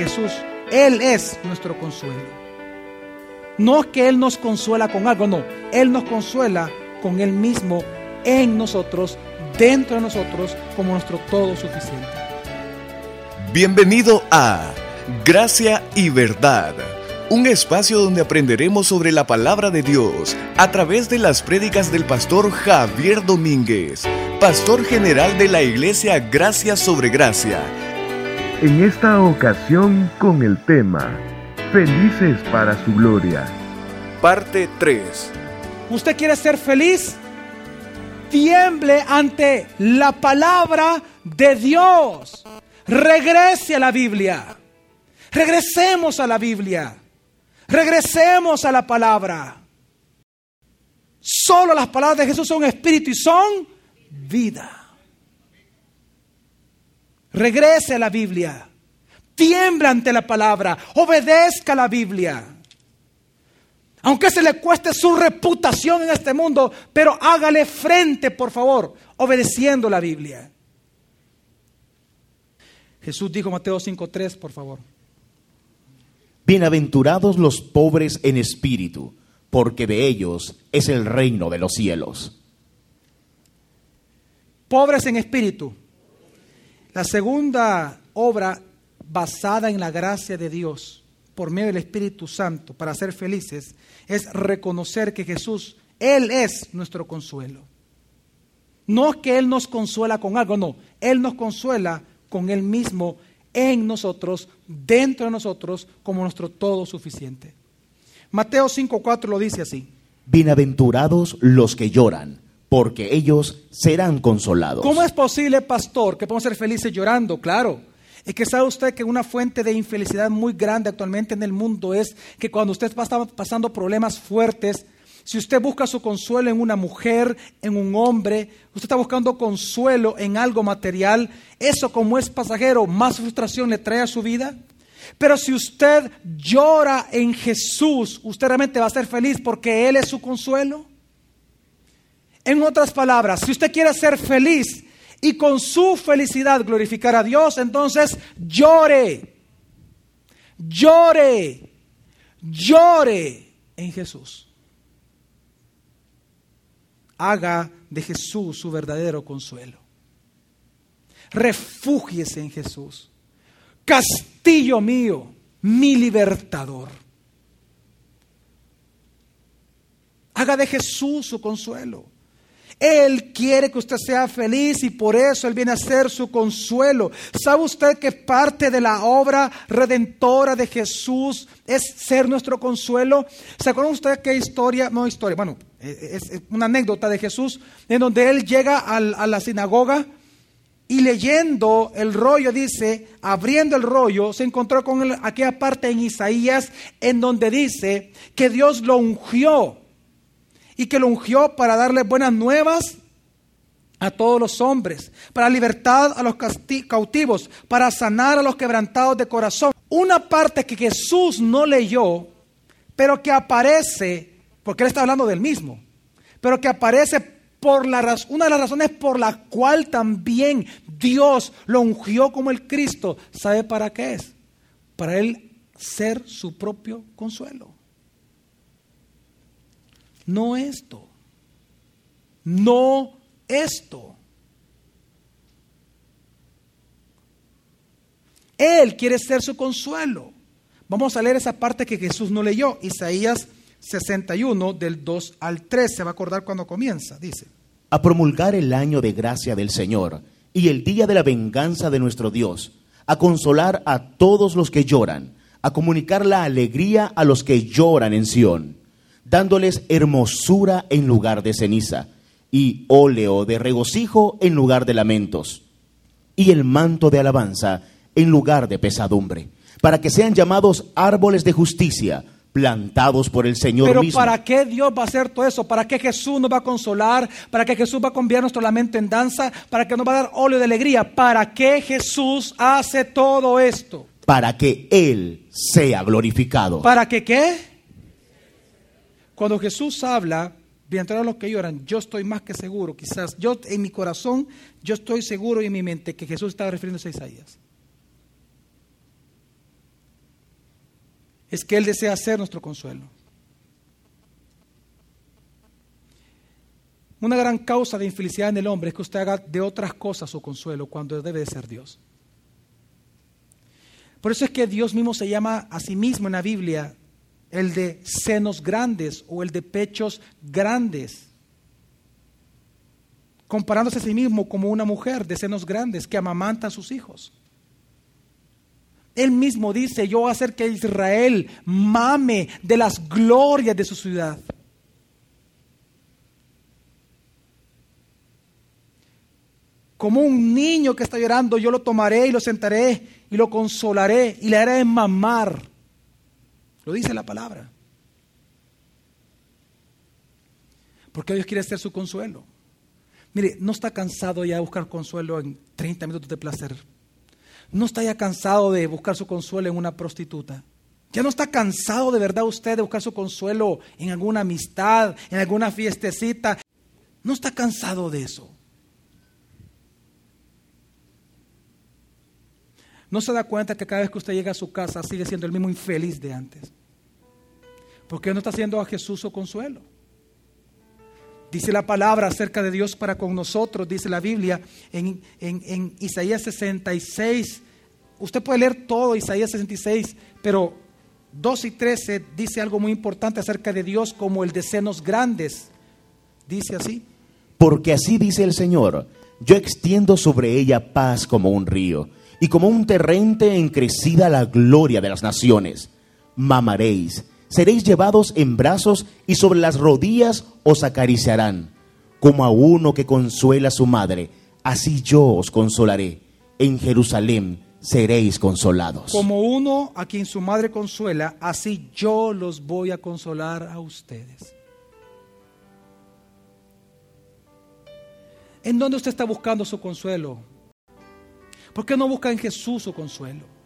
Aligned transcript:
Jesús, 0.00 0.32
Él 0.72 1.02
es 1.02 1.38
nuestro 1.44 1.78
consuelo. 1.78 2.40
No 3.58 3.80
es 3.80 3.86
que 3.88 4.08
Él 4.08 4.18
nos 4.18 4.38
consuela 4.38 4.88
con 4.88 5.06
algo, 5.06 5.26
no. 5.26 5.44
Él 5.74 5.92
nos 5.92 6.04
consuela 6.04 6.70
con 7.02 7.20
Él 7.20 7.32
mismo 7.32 7.84
en 8.24 8.56
nosotros, 8.56 9.18
dentro 9.58 9.96
de 9.96 10.02
nosotros, 10.02 10.56
como 10.74 10.92
nuestro 10.92 11.18
todo 11.30 11.54
suficiente. 11.54 12.08
Bienvenido 13.52 14.22
a 14.30 14.70
Gracia 15.22 15.82
y 15.94 16.08
Verdad, 16.08 16.74
un 17.28 17.46
espacio 17.46 17.98
donde 17.98 18.22
aprenderemos 18.22 18.86
sobre 18.86 19.12
la 19.12 19.26
palabra 19.26 19.70
de 19.70 19.82
Dios 19.82 20.34
a 20.56 20.70
través 20.70 21.10
de 21.10 21.18
las 21.18 21.42
prédicas 21.42 21.92
del 21.92 22.06
pastor 22.06 22.50
Javier 22.50 23.26
Domínguez, 23.26 24.04
pastor 24.40 24.82
general 24.82 25.36
de 25.36 25.48
la 25.48 25.62
iglesia 25.62 26.18
Gracia 26.20 26.74
sobre 26.74 27.10
Gracia. 27.10 27.89
En 28.62 28.84
esta 28.84 29.22
ocasión 29.22 30.10
con 30.18 30.42
el 30.42 30.62
tema 30.66 31.10
Felices 31.72 32.38
para 32.52 32.76
su 32.84 32.94
gloria. 32.94 33.46
Parte 34.20 34.68
3. 34.78 35.30
¿Usted 35.88 36.14
quiere 36.14 36.36
ser 36.36 36.58
feliz? 36.58 37.16
Tiemble 38.30 39.02
ante 39.08 39.66
la 39.78 40.12
palabra 40.12 41.02
de 41.24 41.56
Dios. 41.56 42.44
Regrese 42.86 43.76
a 43.76 43.78
la 43.78 43.90
Biblia. 43.92 44.58
Regresemos 45.32 46.20
a 46.20 46.26
la 46.26 46.36
Biblia. 46.36 46.98
Regresemos 47.66 48.66
a 48.66 48.72
la 48.72 48.86
palabra. 48.86 49.56
Solo 51.18 51.72
las 51.72 51.86
palabras 51.86 52.18
de 52.18 52.26
Jesús 52.26 52.46
son 52.46 52.62
espíritu 52.64 53.08
y 53.08 53.14
son 53.14 53.66
vida. 54.10 54.79
Regrese 57.32 57.94
a 57.94 57.98
la 57.98 58.10
Biblia. 58.10 58.68
Tiembla 59.34 59.90
ante 59.90 60.12
la 60.12 60.26
palabra. 60.26 60.76
Obedezca 60.94 61.72
a 61.72 61.76
la 61.76 61.88
Biblia. 61.88 62.56
Aunque 64.02 64.30
se 64.30 64.42
le 64.42 64.54
cueste 64.60 64.94
su 64.94 65.14
reputación 65.16 66.02
en 66.02 66.10
este 66.10 66.32
mundo, 66.32 66.72
pero 66.92 67.18
hágale 67.20 67.66
frente, 67.66 68.30
por 68.30 68.50
favor, 68.50 68.94
obedeciendo 69.16 69.90
la 69.90 70.00
Biblia. 70.00 70.50
Jesús 73.02 73.30
dijo 73.30 73.50
Mateo 73.50 73.76
5.3, 73.76 74.38
por 74.38 74.52
favor. 74.52 74.78
Bienaventurados 76.46 77.38
los 77.38 77.60
pobres 77.60 78.20
en 78.22 78.36
espíritu, 78.36 79.14
porque 79.50 79.86
de 79.86 80.06
ellos 80.06 80.58
es 80.72 80.88
el 80.88 81.06
reino 81.06 81.50
de 81.50 81.58
los 81.58 81.72
cielos. 81.72 82.40
Pobres 84.68 85.04
en 85.06 85.16
espíritu. 85.16 85.74
La 86.92 87.04
segunda 87.04 88.00
obra 88.14 88.60
basada 89.08 89.70
en 89.70 89.78
la 89.78 89.90
gracia 89.90 90.36
de 90.36 90.50
Dios 90.50 91.04
por 91.34 91.50
medio 91.50 91.68
del 91.68 91.78
Espíritu 91.78 92.26
Santo 92.26 92.74
para 92.74 92.94
ser 92.94 93.12
felices 93.12 93.74
es 94.06 94.30
reconocer 94.32 95.14
que 95.14 95.24
Jesús, 95.24 95.76
Él 95.98 96.30
es 96.30 96.72
nuestro 96.72 97.06
consuelo. 97.06 97.62
No 98.86 99.10
es 99.10 99.16
que 99.16 99.38
Él 99.38 99.48
nos 99.48 99.68
consuela 99.68 100.18
con 100.18 100.36
algo, 100.36 100.56
no. 100.56 100.76
Él 101.00 101.22
nos 101.22 101.34
consuela 101.34 102.02
con 102.28 102.50
Él 102.50 102.62
mismo 102.62 103.18
en 103.52 103.86
nosotros, 103.86 104.48
dentro 104.66 105.26
de 105.26 105.32
nosotros, 105.32 105.86
como 106.02 106.22
nuestro 106.22 106.48
todo 106.48 106.86
suficiente. 106.86 107.54
Mateo 108.30 108.66
5.4 108.66 109.28
lo 109.28 109.38
dice 109.38 109.62
así. 109.62 109.88
Bienaventurados 110.26 111.36
los 111.40 111.74
que 111.74 111.90
lloran, 111.90 112.40
porque 112.70 113.12
ellos 113.12 113.64
serán 113.72 114.20
consolados. 114.20 114.84
¿Cómo 114.84 115.02
es 115.02 115.10
posible, 115.10 115.60
pastor, 115.60 116.16
que 116.16 116.28
podemos 116.28 116.44
ser 116.44 116.54
felices 116.54 116.92
llorando? 116.92 117.40
Claro. 117.40 117.80
Es 118.24 118.32
que 118.32 118.46
sabe 118.46 118.68
usted 118.68 118.94
que 118.94 119.02
una 119.02 119.24
fuente 119.24 119.64
de 119.64 119.72
infelicidad 119.72 120.30
muy 120.30 120.52
grande 120.52 120.88
actualmente 120.88 121.34
en 121.34 121.42
el 121.42 121.52
mundo 121.52 121.94
es 121.94 122.14
que 122.38 122.48
cuando 122.48 122.70
usted 122.70 122.86
está 122.86 123.26
pasando 123.26 123.72
problemas 123.72 124.20
fuertes, 124.20 124.86
si 125.24 125.36
usted 125.36 125.60
busca 125.60 125.84
su 125.88 126.00
consuelo 126.00 126.48
en 126.48 126.60
una 126.60 126.76
mujer, 126.76 127.36
en 127.60 127.76
un 127.76 127.92
hombre, 127.96 128.48
usted 128.68 128.84
está 128.84 128.94
buscando 128.94 129.36
consuelo 129.36 130.14
en 130.16 130.36
algo 130.36 130.62
material, 130.62 131.28
eso 131.58 131.90
como 131.90 132.18
es 132.18 132.30
pasajero, 132.30 132.86
más 132.86 133.16
frustración 133.16 133.70
le 133.70 133.78
trae 133.78 134.00
a 134.00 134.06
su 134.06 134.22
vida. 134.22 134.54
Pero 135.18 135.36
si 135.36 135.52
usted 135.52 136.08
llora 136.36 137.08
en 137.10 137.34
Jesús, 137.34 138.20
usted 138.22 138.46
realmente 138.46 138.78
va 138.78 138.86
a 138.86 138.90
ser 138.90 139.08
feliz 139.08 139.40
porque 139.42 139.88
Él 139.88 139.96
es 139.96 140.08
su 140.08 140.20
consuelo. 140.20 140.86
En 142.44 142.62
otras 142.62 142.92
palabras, 142.92 143.40
si 143.40 143.52
usted 143.52 143.72
quiere 143.72 143.92
ser 143.94 144.18
feliz 144.18 144.84
y 145.20 145.36
con 145.36 145.60
su 145.60 145.96
felicidad 145.96 146.64
glorificar 146.64 147.14
a 147.14 147.22
Dios, 147.22 147.58
entonces 147.58 148.18
llore, 148.38 149.34
llore, 150.58 151.70
llore 152.42 153.52
en 153.76 153.92
Jesús 153.92 154.50
haga 157.20 157.70
de 157.90 158.00
Jesús 158.00 158.58
su 158.58 158.70
verdadero 158.70 159.22
consuelo. 159.22 159.78
Refúgiese 161.30 162.40
en 162.40 162.50
Jesús. 162.50 163.10
Castillo 163.84 164.80
mío, 164.80 165.32
mi 165.60 165.96
libertador. 165.96 166.88
Haga 170.32 170.56
de 170.56 170.66
Jesús 170.66 171.26
su 171.26 171.40
consuelo. 171.40 172.06
Él 172.80 173.32
quiere 173.34 173.70
que 173.70 173.78
usted 173.78 173.98
sea 173.98 174.26
feliz 174.26 174.82
y 174.82 174.88
por 174.88 175.14
eso 175.14 175.46
Él 175.46 175.52
viene 175.52 175.72
a 175.72 175.76
ser 175.76 176.08
su 176.08 176.30
consuelo. 176.30 177.12
¿Sabe 177.38 177.62
usted 177.62 177.98
que 177.98 178.10
parte 178.10 178.70
de 178.70 178.80
la 178.80 179.04
obra 179.04 179.52
redentora 179.68 180.56
de 180.56 180.66
Jesús 180.66 181.46
es 181.66 181.82
ser 181.94 182.26
nuestro 182.26 182.58
consuelo? 182.58 183.26
¿Se 183.62 183.68
acuerdan 183.68 183.92
usted 183.92 184.20
qué 184.22 184.34
historia? 184.34 184.88
No 184.88 185.06
historia, 185.06 185.36
bueno, 185.36 185.58
es 185.78 186.40
una 186.48 186.64
anécdota 186.64 187.10
de 187.10 187.18
Jesús 187.18 187.60
en 187.86 188.00
donde 188.00 188.30
Él 188.30 188.46
llega 188.46 188.78
a 188.78 189.26
la 189.26 189.40
sinagoga 189.40 190.06
y 190.90 191.02
leyendo 191.02 191.92
el 191.94 192.12
rollo, 192.12 192.50
dice, 192.50 193.06
abriendo 193.22 193.76
el 193.76 193.82
rollo, 193.82 194.32
se 194.32 194.42
encontró 194.42 194.82
con 194.82 195.12
aquella 195.24 195.56
parte 195.56 195.88
en 195.88 196.00
Isaías 196.00 196.72
en 197.00 197.20
donde 197.20 197.48
dice 197.48 198.12
que 198.34 198.50
Dios 198.50 198.80
lo 198.80 198.96
ungió 198.96 199.76
y 200.80 200.86
que 200.86 200.98
lo 200.98 201.08
ungió 201.08 201.56
para 201.56 201.76
darle 201.76 202.04
buenas 202.04 202.32
nuevas 202.32 202.96
a 203.98 204.10
todos 204.10 204.40
los 204.40 204.62
hombres, 204.62 205.12
para 205.34 205.50
libertad 205.50 206.14
a 206.16 206.22
los 206.22 206.36
cautivos, 206.88 207.50
para 207.68 207.90
sanar 207.90 208.38
a 208.38 208.42
los 208.42 208.56
quebrantados 208.56 209.14
de 209.18 209.26
corazón. 209.26 209.72
Una 209.90 210.26
parte 210.26 210.64
que 210.64 210.78
Jesús 210.78 211.38
no 211.38 211.66
leyó, 211.66 212.28
pero 212.96 213.22
que 213.22 213.30
aparece, 213.30 214.40
porque 214.62 214.84
él 214.84 214.86
está 214.86 215.02
hablando 215.02 215.26
del 215.26 215.38
mismo, 215.38 215.84
pero 216.40 216.58
que 216.58 216.68
aparece 216.68 217.20
por 217.20 217.86
la 217.86 218.16
una 218.30 218.46
de 218.46 218.50
las 218.50 218.60
razones 218.60 218.88
por 218.88 219.18
la 219.18 219.36
cual 219.50 219.90
también 219.90 220.66
Dios 220.86 221.52
lo 221.66 221.82
ungió 221.82 222.32
como 222.32 222.50
el 222.50 222.66
Cristo. 222.66 223.18
¿Sabe 223.32 223.64
para 223.64 223.90
qué 223.90 224.14
es? 224.14 224.32
Para 224.96 225.18
él 225.18 225.60
ser 225.76 226.26
su 226.26 226.56
propio 226.56 227.04
consuelo. 227.16 227.79
No 230.30 230.56
esto. 230.56 231.08
No 232.44 233.18
esto. 233.48 234.14
Él 238.56 238.96
quiere 238.96 239.18
ser 239.18 239.42
su 239.42 239.56
consuelo. 239.56 240.32
Vamos 240.88 241.16
a 241.16 241.22
leer 241.22 241.36
esa 241.36 241.54
parte 241.54 241.84
que 241.84 241.98
Jesús 241.98 242.30
no 242.30 242.44
leyó. 242.44 242.78
Isaías 242.80 243.48
61 243.80 244.72
del 244.74 245.04
2 245.04 245.34
al 245.40 245.62
3. 245.62 245.96
Se 245.96 246.04
va 246.04 246.10
a 246.10 246.12
acordar 246.12 246.44
cuando 246.44 246.66
comienza. 246.66 247.18
Dice. 247.18 247.46
A 247.90 248.00
promulgar 248.00 248.54
el 248.54 248.72
año 248.72 249.00
de 249.00 249.12
gracia 249.12 249.56
del 249.56 249.70
Señor 249.70 250.22
y 250.52 250.68
el 250.68 250.84
día 250.84 251.08
de 251.08 251.14
la 251.14 251.24
venganza 251.24 251.90
de 251.90 251.98
nuestro 251.98 252.30
Dios. 252.30 252.72
A 253.06 253.16
consolar 253.16 253.82
a 253.84 254.10
todos 254.10 254.54
los 254.54 254.70
que 254.70 254.84
lloran. 254.84 255.34
A 255.62 255.72
comunicar 255.72 256.24
la 256.24 256.44
alegría 256.44 257.06
a 257.06 257.24
los 257.24 257.42
que 257.42 257.64
lloran 257.64 258.12
en 258.12 258.26
Sión 258.26 258.79
dándoles 259.24 259.82
hermosura 259.88 260.86
en 260.90 261.06
lugar 261.06 261.42
de 261.42 261.54
ceniza, 261.54 262.08
y 262.50 262.84
óleo 262.88 263.44
de 263.44 263.58
regocijo 263.58 264.38
en 264.40 264.54
lugar 264.54 264.86
de 264.86 264.94
lamentos, 264.94 265.62
y 266.36 266.50
el 266.50 266.64
manto 266.64 267.10
de 267.10 267.20
alabanza 267.20 267.82
en 268.14 268.30
lugar 268.30 268.68
de 268.68 268.78
pesadumbre, 268.78 269.48
para 269.80 270.00
que 270.00 270.10
sean 270.10 270.34
llamados 270.34 270.86
árboles 270.94 271.44
de 271.44 271.52
justicia, 271.52 272.24
plantados 272.52 273.30
por 273.30 273.46
el 273.46 273.56
Señor 273.56 273.88
Pero 273.88 274.02
mismo. 274.02 274.18
¿para 274.18 274.42
qué 274.42 274.64
Dios 274.64 274.92
va 274.96 275.02
a 275.02 275.06
hacer 275.06 275.28
todo 275.28 275.46
eso? 275.46 275.66
¿Para 275.66 275.86
qué 275.86 275.98
Jesús 275.98 276.40
nos 276.40 276.50
va 276.50 276.58
a 276.58 276.62
consolar? 276.62 277.28
¿Para 277.50 277.64
qué 277.64 277.76
Jesús 277.76 278.00
va 278.02 278.08
a 278.08 278.12
cambiar 278.12 278.42
nuestro 278.42 278.60
lamento 278.60 278.98
en 278.98 279.08
danza? 279.08 279.52
¿Para 279.68 279.86
que 279.86 279.96
nos 279.96 280.06
va 280.06 280.12
a 280.12 280.22
dar 280.22 280.30
óleo 280.34 280.58
de 280.58 280.64
alegría? 280.64 281.14
¿Para 281.14 281.54
qué 281.54 281.80
Jesús 281.80 282.54
hace 282.58 283.04
todo 283.04 283.60
esto? 283.60 284.06
Para 284.26 284.56
que 284.56 284.88
Él 284.90 285.46
sea 285.50 286.02
glorificado. 286.02 286.82
¿Para 286.82 287.08
que 287.08 287.24
qué? 287.24 287.69
Cuando 289.40 289.58
Jesús 289.58 290.04
habla, 290.04 290.54
bienaventurados 290.86 291.24
los 291.24 291.36
que 291.36 291.50
lloran, 291.50 291.86
yo 291.86 291.96
estoy 291.96 292.24
más 292.24 292.42
que 292.42 292.52
seguro, 292.52 292.94
quizás 292.94 293.38
yo 293.38 293.58
en 293.64 293.80
mi 293.80 293.88
corazón, 293.88 294.46
yo 294.82 294.92
estoy 294.92 295.22
seguro 295.22 295.62
y 295.62 295.64
en 295.64 295.72
mi 295.72 295.82
mente 295.82 296.14
que 296.14 296.26
Jesús 296.26 296.50
estaba 296.50 296.70
refiriéndose 296.70 297.08
a 297.08 297.12
Isaías. 297.12 297.58
es 301.48 301.64
que 301.64 301.78
Él 301.78 301.86
desea 301.86 302.14
ser 302.18 302.36
nuestro 302.36 302.60
consuelo. 302.60 303.08
Una 307.18 307.36
gran 307.36 307.56
causa 307.56 307.96
de 307.96 308.04
infelicidad 308.04 308.50
en 308.50 308.58
el 308.58 308.66
hombre 308.66 308.90
es 308.90 308.94
que 308.94 309.00
usted 309.00 309.20
haga 309.20 309.38
de 309.38 309.62
otras 309.62 309.94
cosas 309.94 310.28
su 310.28 310.42
consuelo 310.42 310.84
cuando 310.84 311.22
debe 311.22 311.38
de 311.38 311.46
ser 311.46 311.66
Dios. 311.66 311.98
Por 314.20 314.32
eso 314.32 314.44
es 314.44 314.50
que 314.50 314.66
Dios 314.66 314.92
mismo 314.92 315.14
se 315.14 315.30
llama 315.30 315.66
a 315.70 315.80
sí 315.80 315.96
mismo 315.96 316.28
en 316.28 316.32
la 316.32 316.42
Biblia 316.42 316.94
el 317.50 317.74
de 317.74 318.00
senos 318.04 318.62
grandes 318.62 319.24
o 319.28 319.42
el 319.42 319.50
de 319.50 319.62
pechos 319.62 320.20
grandes, 320.42 321.28
comparándose 323.48 323.98
a 323.98 324.02
sí 324.02 324.14
mismo 324.14 324.48
como 324.48 324.70
una 324.70 324.84
mujer 324.84 325.26
de 325.26 325.36
senos 325.36 325.66
grandes 325.66 326.06
que 326.06 326.16
amamanta 326.16 326.68
a 326.68 326.70
sus 326.70 326.92
hijos. 326.92 327.32
Él 329.14 329.32
mismo 329.32 329.72
dice, 329.72 330.06
yo 330.06 330.20
voy 330.20 330.28
a 330.28 330.32
hacer 330.32 330.54
que 330.54 330.68
Israel 330.68 331.50
mame 331.64 332.48
de 332.62 332.76
las 332.76 333.08
glorias 333.08 333.76
de 333.76 333.84
su 333.84 333.94
ciudad. 333.94 334.38
Como 339.96 340.22
un 340.22 340.54
niño 340.54 340.96
que 340.96 341.02
está 341.02 341.18
llorando, 341.18 341.58
yo 341.58 341.70
lo 341.70 341.82
tomaré 341.82 342.26
y 342.26 342.32
lo 342.32 342.40
sentaré 342.40 343.24
y 343.30 343.36
lo 343.36 343.50
consolaré 343.50 344.38
y 344.40 344.48
le 344.48 344.56
haré 344.56 344.84
mamar. 344.84 345.69
Lo 346.90 346.94
dice 346.94 347.14
la 347.14 347.22
palabra. 347.22 347.70
Porque 351.12 351.34
Dios 351.34 351.46
quiere 351.46 351.62
ser 351.62 351.78
su 351.78 351.92
consuelo. 351.92 352.42
Mire, 353.32 353.56
no 353.60 353.70
está 353.70 353.92
cansado 353.92 354.44
ya 354.44 354.56
de 354.56 354.60
buscar 354.60 354.88
consuelo 354.88 355.38
en 355.38 355.56
30 355.76 356.08
minutos 356.08 356.28
de 356.28 356.36
placer. 356.36 356.74
No 357.70 357.86
está 357.86 358.02
ya 358.02 358.16
cansado 358.16 358.72
de 358.72 358.88
buscar 358.88 359.14
su 359.14 359.24
consuelo 359.24 359.68
en 359.68 359.76
una 359.76 359.96
prostituta. 359.96 360.64
Ya 361.12 361.22
no 361.22 361.28
está 361.28 361.46
cansado 361.46 362.10
de 362.10 362.18
verdad 362.18 362.42
usted 362.42 362.74
de 362.74 362.82
buscar 362.82 363.00
su 363.00 363.14
consuelo 363.14 363.78
en 363.96 364.10
alguna 364.10 364.40
amistad, 364.40 365.14
en 365.30 365.38
alguna 365.38 365.70
fiestecita. 365.70 366.58
No 367.22 367.34
está 367.34 367.52
cansado 367.52 368.10
de 368.10 368.22
eso. 368.22 368.50
no 373.10 373.20
se 373.20 373.32
da 373.32 373.44
cuenta 373.44 373.76
que 373.76 373.86
cada 373.86 374.02
vez 374.02 374.10
que 374.10 374.18
usted 374.18 374.32
llega 374.32 374.52
a 374.52 374.54
su 374.54 374.72
casa 374.72 375.02
sigue 375.02 375.26
siendo 375.26 375.46
el 375.46 375.52
mismo 375.52 375.68
infeliz 375.68 376.20
de 376.20 376.32
antes. 376.32 376.72
Porque 378.10 378.32
no 378.32 378.38
está 378.38 378.50
haciendo 378.50 378.80
a 378.80 378.84
Jesús 378.84 379.20
su 379.20 379.30
consuelo. 379.30 379.80
Dice 381.52 381.70
la 381.70 381.86
palabra 381.86 382.26
acerca 382.26 382.60
de 382.60 382.72
Dios 382.72 382.96
para 382.96 383.16
con 383.16 383.36
nosotros, 383.36 383.86
dice 383.86 384.08
la 384.08 384.18
Biblia 384.18 384.60
en, 384.90 385.22
en 385.38 385.94
Isaías 386.00 386.42
66. 386.42 387.62
Usted 388.18 388.42
puede 388.42 388.58
leer 388.58 388.88
todo 388.88 389.14
Isaías 389.14 389.52
66, 389.52 390.16
pero 390.42 390.74
2 391.34 391.64
y 391.66 391.70
13 391.70 392.24
dice 392.36 392.60
algo 392.60 392.80
muy 392.80 392.90
importante 392.90 393.38
acerca 393.38 393.72
de 393.72 393.84
Dios 393.84 394.12
como 394.12 394.42
el 394.42 394.50
de 394.50 394.64
senos 394.64 395.04
grandes. 395.04 395.68
Dice 396.48 396.74
así. 396.74 397.04
Porque 397.58 397.92
así 397.92 398.18
dice 398.18 398.42
el 398.42 398.54
Señor, 398.54 399.06
yo 399.38 399.54
extiendo 399.54 400.16
sobre 400.16 400.58
ella 400.58 400.92
paz 400.92 401.28
como 401.28 401.50
un 401.50 401.64
río 401.64 402.08
y 402.40 402.48
como 402.48 402.66
un 402.66 402.86
terrente 402.86 403.54
en 403.54 403.68
crecida 403.68 404.28
la 404.28 404.46
gloria 404.46 405.00
de 405.00 405.10
las 405.10 405.22
naciones. 405.22 405.90
Mamaréis, 406.34 407.24
seréis 407.50 407.84
llevados 407.84 408.32
en 408.36 408.56
brazos 408.56 409.04
y 409.26 409.34
sobre 409.34 409.60
las 409.60 409.78
rodillas 409.78 410.44
os 410.62 410.82
acariciarán. 410.82 411.74
Como 412.20 412.44
a 412.44 412.50
uno 412.50 412.94
que 412.94 413.04
consuela 413.04 413.68
a 413.68 413.72
su 413.72 413.86
madre, 413.86 414.30
así 414.62 415.02
yo 415.02 415.26
os 415.26 415.50
consolaré. 415.50 416.22
En 416.58 416.78
Jerusalén 416.78 417.64
seréis 417.80 418.38
consolados. 418.38 419.12
Como 419.12 419.40
uno 419.40 419.92
a 419.94 420.06
quien 420.06 420.26
su 420.26 420.40
madre 420.40 420.70
consuela, 420.70 421.36
así 421.40 421.90
yo 421.94 422.32
los 422.32 422.64
voy 422.66 422.90
a 422.90 422.98
consolar 422.98 423.64
a 423.64 423.80
ustedes. 423.80 424.54
¿En 428.62 428.78
dónde 428.78 428.98
usted 428.98 429.10
está 429.10 429.24
buscando 429.24 429.64
su 429.64 429.80
consuelo? 429.80 430.38
¿Por 431.72 431.86
qué 431.86 431.96
no 431.96 432.06
busca 432.06 432.30
en 432.30 432.38
Jesús 432.38 432.82
su 432.82 432.92
consuelo? 432.92 433.59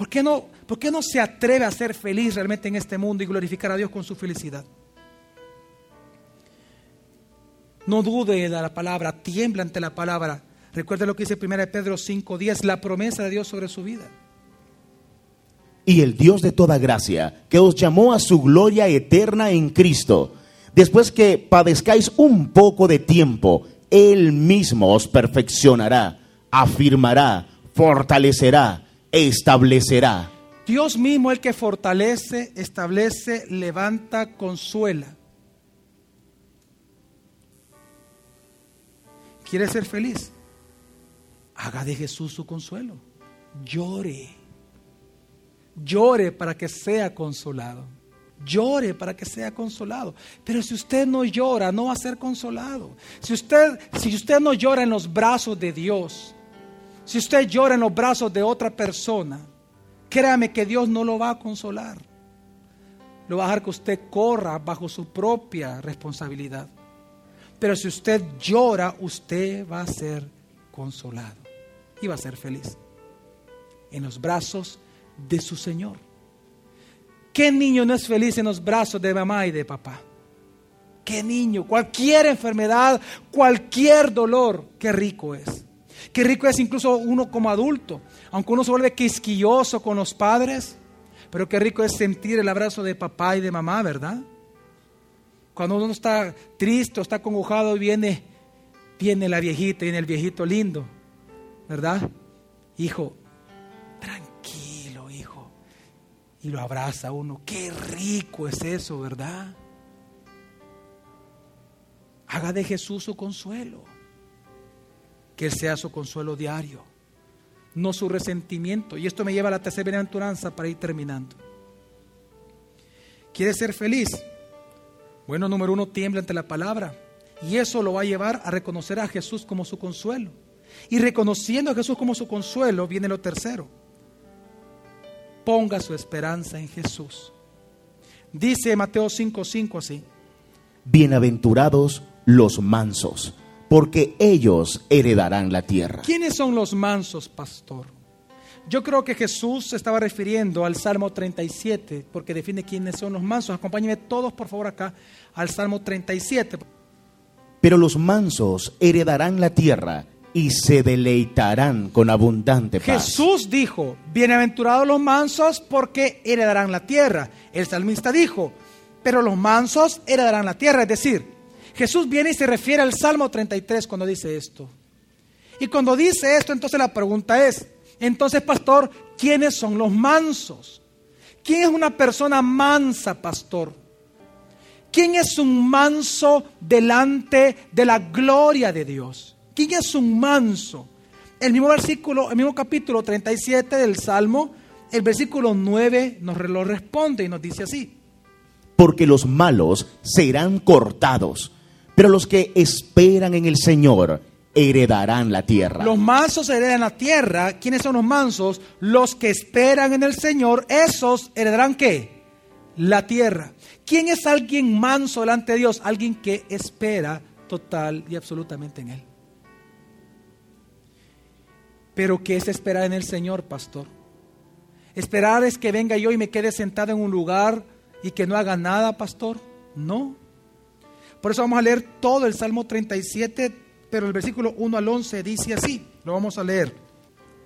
¿Por 0.00 0.08
qué, 0.08 0.22
no, 0.22 0.46
¿Por 0.66 0.78
qué 0.78 0.90
no 0.90 1.02
se 1.02 1.20
atreve 1.20 1.66
a 1.66 1.70
ser 1.70 1.92
feliz 1.92 2.34
realmente 2.34 2.68
en 2.68 2.76
este 2.76 2.96
mundo 2.96 3.22
y 3.22 3.26
glorificar 3.26 3.70
a 3.70 3.76
Dios 3.76 3.90
con 3.90 4.02
su 4.02 4.14
felicidad? 4.14 4.64
No 7.84 8.02
dude 8.02 8.32
de 8.32 8.48
la 8.48 8.72
palabra, 8.72 9.12
tiembla 9.22 9.60
ante 9.60 9.78
la 9.78 9.94
palabra. 9.94 10.42
Recuerde 10.72 11.04
lo 11.04 11.14
que 11.14 11.24
dice 11.24 11.36
1 11.36 11.70
Pedro 11.70 11.98
5:10, 11.98 12.64
la 12.64 12.80
promesa 12.80 13.24
de 13.24 13.28
Dios 13.28 13.46
sobre 13.46 13.68
su 13.68 13.84
vida. 13.84 14.08
Y 15.84 16.00
el 16.00 16.16
Dios 16.16 16.40
de 16.40 16.52
toda 16.52 16.78
gracia, 16.78 17.44
que 17.50 17.58
os 17.58 17.74
llamó 17.74 18.14
a 18.14 18.20
su 18.20 18.40
gloria 18.40 18.88
eterna 18.88 19.50
en 19.50 19.68
Cristo, 19.68 20.32
después 20.74 21.12
que 21.12 21.36
padezcáis 21.36 22.10
un 22.16 22.52
poco 22.52 22.88
de 22.88 23.00
tiempo, 23.00 23.66
Él 23.90 24.32
mismo 24.32 24.94
os 24.94 25.06
perfeccionará 25.06 26.20
afirmará, 26.50 27.46
fortalecerá, 27.74 28.86
establecerá. 29.12 30.30
Dios 30.66 30.96
mismo 30.96 31.30
el 31.32 31.40
que 31.40 31.52
fortalece, 31.52 32.52
establece, 32.54 33.44
levanta, 33.50 34.36
consuela. 34.36 35.16
¿Quiere 39.48 39.66
ser 39.66 39.84
feliz? 39.84 40.30
Haga 41.56 41.84
de 41.84 41.96
Jesús 41.96 42.32
su 42.32 42.46
consuelo. 42.46 42.96
Llore. 43.64 44.28
Llore 45.74 46.30
para 46.30 46.56
que 46.56 46.68
sea 46.68 47.12
consolado. 47.12 47.84
Llore 48.44 48.94
para 48.94 49.16
que 49.16 49.24
sea 49.24 49.52
consolado. 49.52 50.14
Pero 50.44 50.62
si 50.62 50.74
usted 50.74 51.04
no 51.04 51.24
llora, 51.24 51.72
no 51.72 51.86
va 51.86 51.92
a 51.92 51.96
ser 51.96 52.16
consolado. 52.16 52.96
Si 53.18 53.32
usted, 53.32 53.78
si 53.98 54.14
usted 54.14 54.38
no 54.38 54.54
llora 54.54 54.84
en 54.84 54.90
los 54.90 55.12
brazos 55.12 55.58
de 55.58 55.72
Dios, 55.72 56.34
si 57.04 57.18
usted 57.18 57.48
llora 57.48 57.74
en 57.74 57.80
los 57.80 57.94
brazos 57.94 58.32
de 58.32 58.42
otra 58.42 58.70
persona, 58.70 59.40
créame 60.08 60.52
que 60.52 60.66
Dios 60.66 60.88
no 60.88 61.04
lo 61.04 61.18
va 61.18 61.30
a 61.30 61.38
consolar. 61.38 61.98
Lo 63.28 63.36
va 63.36 63.44
a 63.44 63.46
dejar 63.46 63.62
que 63.62 63.70
usted 63.70 64.00
corra 64.10 64.58
bajo 64.58 64.88
su 64.88 65.06
propia 65.06 65.80
responsabilidad. 65.80 66.68
Pero 67.58 67.76
si 67.76 67.88
usted 67.88 68.22
llora, 68.38 68.96
usted 69.00 69.68
va 69.68 69.82
a 69.82 69.86
ser 69.86 70.26
consolado 70.72 71.36
y 72.00 72.06
va 72.06 72.14
a 72.14 72.18
ser 72.18 72.36
feliz 72.36 72.76
en 73.92 74.02
los 74.02 74.20
brazos 74.20 74.78
de 75.28 75.40
su 75.40 75.56
Señor. 75.56 75.96
¿Qué 77.32 77.52
niño 77.52 77.84
no 77.84 77.94
es 77.94 78.06
feliz 78.06 78.38
en 78.38 78.46
los 78.46 78.62
brazos 78.62 79.00
de 79.00 79.14
mamá 79.14 79.46
y 79.46 79.50
de 79.50 79.64
papá? 79.64 80.00
¿Qué 81.04 81.22
niño? 81.22 81.66
Cualquier 81.66 82.26
enfermedad, 82.26 83.00
cualquier 83.30 84.12
dolor, 84.12 84.64
qué 84.78 84.92
rico 84.92 85.34
es. 85.34 85.64
Qué 86.12 86.24
rico 86.24 86.46
es 86.46 86.58
incluso 86.58 86.96
uno 86.96 87.30
como 87.30 87.50
adulto, 87.50 88.00
aunque 88.30 88.52
uno 88.52 88.64
se 88.64 88.70
vuelve 88.70 88.94
quisquilloso 88.94 89.82
con 89.82 89.96
los 89.96 90.14
padres, 90.14 90.76
pero 91.30 91.48
qué 91.48 91.60
rico 91.60 91.84
es 91.84 91.92
sentir 91.92 92.38
el 92.38 92.48
abrazo 92.48 92.82
de 92.82 92.94
papá 92.94 93.36
y 93.36 93.40
de 93.40 93.50
mamá, 93.50 93.82
¿verdad? 93.82 94.18
Cuando 95.54 95.76
uno 95.76 95.92
está 95.92 96.34
triste 96.58 97.00
o 97.00 97.02
está 97.02 97.20
congojado, 97.20 97.74
viene, 97.74 98.22
viene 98.98 99.28
la 99.28 99.40
viejita, 99.40 99.84
viene 99.84 99.98
el 99.98 100.06
viejito 100.06 100.46
lindo, 100.46 100.86
¿verdad? 101.68 102.10
Hijo, 102.78 103.14
tranquilo, 104.00 105.10
hijo. 105.10 105.50
Y 106.42 106.48
lo 106.48 106.60
abraza 106.60 107.12
uno. 107.12 107.42
Qué 107.44 107.70
rico 107.70 108.48
es 108.48 108.62
eso, 108.62 109.00
¿verdad? 109.00 109.54
Haga 112.26 112.52
de 112.52 112.64
Jesús 112.64 113.04
su 113.04 113.14
consuelo 113.16 113.89
que 115.40 115.50
sea 115.50 115.74
su 115.74 115.90
consuelo 115.90 116.36
diario, 116.36 116.82
no 117.74 117.94
su 117.94 118.10
resentimiento. 118.10 118.98
Y 118.98 119.06
esto 119.06 119.24
me 119.24 119.32
lleva 119.32 119.48
a 119.48 119.52
la 119.52 119.62
tercera 119.62 119.84
bienaventuranza 119.84 120.54
para 120.54 120.68
ir 120.68 120.76
terminando. 120.76 121.34
¿Quiere 123.32 123.54
ser 123.54 123.72
feliz? 123.72 124.08
Bueno, 125.26 125.48
número 125.48 125.72
uno, 125.72 125.88
tiembla 125.88 126.20
ante 126.20 126.34
la 126.34 126.46
palabra. 126.46 126.94
Y 127.40 127.56
eso 127.56 127.82
lo 127.82 127.94
va 127.94 128.02
a 128.02 128.04
llevar 128.04 128.42
a 128.44 128.50
reconocer 128.50 129.00
a 129.00 129.08
Jesús 129.08 129.46
como 129.46 129.64
su 129.64 129.78
consuelo. 129.78 130.30
Y 130.90 130.98
reconociendo 130.98 131.70
a 131.70 131.74
Jesús 131.74 131.96
como 131.96 132.14
su 132.14 132.28
consuelo, 132.28 132.86
viene 132.86 133.08
lo 133.08 133.18
tercero. 133.18 133.66
Ponga 135.46 135.80
su 135.80 135.94
esperanza 135.94 136.60
en 136.60 136.68
Jesús. 136.68 137.32
Dice 138.30 138.76
Mateo 138.76 139.06
5:5 139.06 139.78
así. 139.78 140.04
Bienaventurados 140.84 142.02
los 142.26 142.60
mansos 142.60 143.39
porque 143.70 144.16
ellos 144.18 144.84
heredarán 144.90 145.52
la 145.52 145.62
tierra. 145.62 146.02
¿Quiénes 146.04 146.34
son 146.34 146.56
los 146.56 146.74
mansos, 146.74 147.28
pastor? 147.28 147.86
Yo 148.68 148.82
creo 148.82 149.04
que 149.04 149.14
Jesús 149.14 149.68
se 149.68 149.76
estaba 149.76 150.00
refiriendo 150.00 150.64
al 150.64 150.74
Salmo 150.74 151.12
37, 151.12 152.04
porque 152.10 152.34
define 152.34 152.64
quiénes 152.64 152.96
son 152.98 153.12
los 153.12 153.22
mansos. 153.22 153.54
Acompáñenme 153.54 153.96
todos, 153.96 154.32
por 154.32 154.48
favor, 154.48 154.66
acá 154.66 154.92
al 155.34 155.50
Salmo 155.50 155.82
37. 155.82 156.58
Pero 157.60 157.76
los 157.76 157.96
mansos 157.96 158.72
heredarán 158.80 159.40
la 159.40 159.50
tierra 159.50 160.04
y 160.32 160.50
se 160.50 160.82
deleitarán 160.82 161.90
con 161.90 162.10
abundante 162.10 162.80
paz. 162.80 163.04
Jesús 163.04 163.50
dijo, 163.50 163.96
bienaventurados 164.12 164.84
los 164.84 164.98
mansos 164.98 165.60
porque 165.60 166.22
heredarán 166.24 166.72
la 166.72 166.88
tierra. 166.88 167.30
El 167.52 167.66
salmista 167.66 168.10
dijo, 168.10 168.52
pero 169.04 169.22
los 169.22 169.36
mansos 169.36 170.00
heredarán 170.08 170.44
la 170.44 170.58
tierra. 170.58 170.82
Es 170.82 170.88
decir, 170.88 171.29
Jesús 171.74 172.08
viene 172.08 172.30
y 172.30 172.34
se 172.34 172.46
refiere 172.46 172.82
al 172.82 172.94
Salmo 172.94 173.30
33 173.30 173.86
cuando 173.86 174.06
dice 174.06 174.36
esto. 174.36 174.68
Y 175.58 175.66
cuando 175.66 175.96
dice 175.96 176.36
esto, 176.36 176.52
entonces 176.52 176.78
la 176.78 176.92
pregunta 176.92 177.46
es, 177.46 177.66
entonces 177.98 178.42
pastor, 178.42 178.90
¿quiénes 179.18 179.54
son 179.54 179.76
los 179.76 179.90
mansos? 179.90 180.80
¿Quién 181.44 181.62
es 181.62 181.68
una 181.68 181.96
persona 181.96 182.42
mansa, 182.42 183.20
pastor? 183.20 183.74
¿Quién 184.92 185.14
es 185.14 185.38
un 185.38 185.68
manso 185.68 186.44
delante 186.60 187.56
de 187.70 187.84
la 187.84 187.98
gloria 187.98 188.72
de 188.72 188.84
Dios? 188.84 189.36
¿Quién 189.54 189.72
es 189.72 189.94
un 189.94 190.18
manso? 190.18 190.88
El 191.38 191.52
mismo 191.52 191.68
versículo, 191.68 192.30
el 192.30 192.36
mismo 192.36 192.54
capítulo 192.54 193.02
37 193.02 193.76
del 193.76 193.96
Salmo, 193.96 194.54
el 194.90 195.02
versículo 195.02 195.54
9 195.54 196.18
nos 196.20 196.38
lo 196.38 196.64
responde 196.64 197.24
y 197.24 197.28
nos 197.28 197.40
dice 197.40 197.62
así. 197.62 197.96
Porque 198.76 199.06
los 199.06 199.26
malos 199.26 199.86
serán 200.02 200.58
cortados, 200.58 201.52
pero 202.00 202.08
los 202.08 202.26
que 202.26 202.50
esperan 202.54 203.34
en 203.34 203.44
el 203.44 203.58
Señor 203.58 204.22
heredarán 204.54 205.30
la 205.30 205.44
tierra. 205.44 205.84
Los 205.84 205.98
mansos 205.98 206.48
heredan 206.48 206.80
la 206.80 206.96
tierra. 206.96 207.58
¿Quiénes 207.60 207.82
son 207.82 207.96
los 207.96 208.02
mansos? 208.02 208.58
Los 208.80 209.14
que 209.14 209.28
esperan 209.28 209.92
en 209.92 210.02
el 210.02 210.14
Señor, 210.14 210.64
esos 210.70 211.30
heredarán 211.34 211.74
qué? 211.74 212.22
La 212.78 213.06
tierra. 213.06 213.52
¿Quién 213.84 214.08
es 214.08 214.24
alguien 214.24 214.80
manso 214.80 215.20
delante 215.20 215.52
de 215.52 215.58
Dios? 215.58 215.82
Alguien 215.84 216.14
que 216.14 216.46
espera 216.48 217.20
total 217.46 218.02
y 218.08 218.16
absolutamente 218.16 218.80
en 218.80 218.88
Él. 218.88 219.02
Pero 221.92 222.24
¿qué 222.24 222.36
es 222.38 222.48
esperar 222.48 222.84
en 222.84 222.94
el 222.94 223.04
Señor, 223.04 223.42
pastor? 223.42 223.88
Esperar 224.94 225.44
es 225.44 225.58
que 225.58 225.70
venga 225.70 225.98
yo 225.98 226.12
y 226.12 226.16
me 226.16 226.30
quede 226.30 226.50
sentado 226.50 226.92
en 226.92 226.98
un 226.98 227.10
lugar 227.10 227.62
y 228.02 228.12
que 228.12 228.26
no 228.26 228.38
haga 228.38 228.56
nada, 228.56 228.96
pastor. 228.96 229.36
No. 229.76 230.16
Por 231.20 231.32
eso 231.32 231.42
vamos 231.42 231.58
a 231.58 231.62
leer 231.62 231.84
todo 232.00 232.26
el 232.26 232.34
Salmo 232.34 232.66
37, 232.66 233.54
pero 233.90 234.06
el 234.06 234.12
versículo 234.12 234.54
1 234.56 234.76
al 234.78 234.88
11 234.88 235.22
dice 235.22 235.54
así. 235.54 235.86
Lo 236.04 236.14
vamos 236.14 236.38
a 236.38 236.44
leer. 236.44 236.74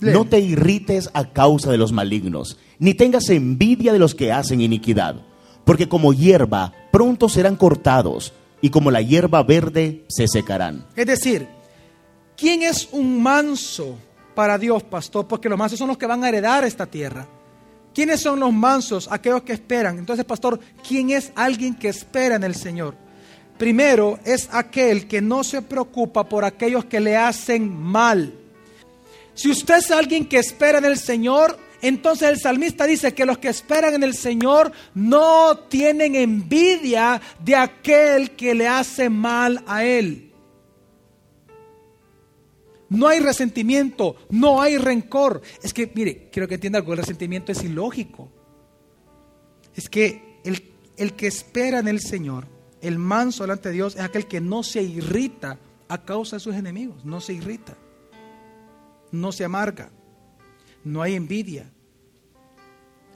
Lee. 0.00 0.12
No 0.12 0.24
te 0.24 0.40
irrites 0.40 1.10
a 1.14 1.32
causa 1.32 1.70
de 1.70 1.78
los 1.78 1.92
malignos, 1.92 2.58
ni 2.78 2.94
tengas 2.94 3.28
envidia 3.30 3.92
de 3.92 3.98
los 3.98 4.14
que 4.14 4.32
hacen 4.32 4.60
iniquidad, 4.60 5.16
porque 5.64 5.88
como 5.88 6.12
hierba 6.12 6.72
pronto 6.90 7.28
serán 7.28 7.56
cortados, 7.56 8.32
y 8.60 8.70
como 8.70 8.90
la 8.90 9.02
hierba 9.02 9.42
verde 9.42 10.04
se 10.08 10.26
secarán. 10.26 10.86
Es 10.96 11.06
decir, 11.06 11.46
¿quién 12.34 12.62
es 12.62 12.88
un 12.92 13.22
manso 13.22 13.98
para 14.34 14.56
Dios, 14.56 14.82
pastor? 14.82 15.28
Porque 15.28 15.50
los 15.50 15.58
mansos 15.58 15.78
son 15.78 15.88
los 15.88 15.98
que 15.98 16.06
van 16.06 16.24
a 16.24 16.28
heredar 16.30 16.64
esta 16.64 16.86
tierra. 16.86 17.28
¿Quiénes 17.94 18.20
son 18.22 18.40
los 18.40 18.52
mansos? 18.52 19.06
Aquellos 19.10 19.42
que 19.42 19.52
esperan. 19.52 19.98
Entonces, 19.98 20.24
pastor, 20.24 20.58
¿quién 20.86 21.10
es 21.10 21.30
alguien 21.36 21.74
que 21.74 21.88
espera 21.88 22.36
en 22.36 22.44
el 22.44 22.54
Señor? 22.54 23.03
Primero 23.58 24.18
es 24.24 24.48
aquel 24.52 25.06
que 25.06 25.20
no 25.20 25.44
se 25.44 25.62
preocupa 25.62 26.28
por 26.28 26.44
aquellos 26.44 26.84
que 26.86 27.00
le 27.00 27.16
hacen 27.16 27.72
mal. 27.72 28.34
Si 29.34 29.50
usted 29.50 29.78
es 29.78 29.90
alguien 29.90 30.26
que 30.26 30.38
espera 30.38 30.78
en 30.78 30.84
el 30.84 30.98
Señor, 30.98 31.58
entonces 31.80 32.28
el 32.28 32.40
salmista 32.40 32.86
dice 32.86 33.14
que 33.14 33.26
los 33.26 33.38
que 33.38 33.48
esperan 33.48 33.94
en 33.94 34.02
el 34.02 34.14
Señor 34.14 34.72
no 34.94 35.58
tienen 35.68 36.14
envidia 36.14 37.20
de 37.44 37.56
aquel 37.56 38.30
que 38.32 38.54
le 38.54 38.66
hace 38.66 39.08
mal 39.08 39.62
a 39.66 39.84
él. 39.84 40.32
No 42.88 43.08
hay 43.08 43.20
resentimiento, 43.20 44.16
no 44.30 44.62
hay 44.62 44.78
rencor. 44.78 45.42
Es 45.62 45.74
que, 45.74 45.90
mire, 45.94 46.28
quiero 46.30 46.48
que 46.48 46.54
entienda 46.54 46.78
algo, 46.78 46.92
el 46.92 46.98
resentimiento 46.98 47.52
es 47.52 47.62
ilógico. 47.62 48.30
Es 49.74 49.88
que 49.88 50.40
el, 50.44 50.72
el 50.96 51.14
que 51.14 51.26
espera 51.26 51.80
en 51.80 51.88
el 51.88 52.00
Señor, 52.00 52.46
el 52.84 52.98
manso 52.98 53.44
delante 53.44 53.70
de 53.70 53.74
Dios, 53.74 53.96
es 53.96 54.02
aquel 54.02 54.26
que 54.26 54.40
no 54.40 54.62
se 54.62 54.82
irrita 54.82 55.58
a 55.88 56.04
causa 56.04 56.36
de 56.36 56.40
sus 56.40 56.54
enemigos, 56.54 57.04
no 57.04 57.20
se 57.20 57.32
irrita, 57.32 57.76
no 59.10 59.32
se 59.32 59.44
amarga, 59.44 59.90
no 60.84 61.02
hay 61.02 61.14
envidia, 61.14 61.70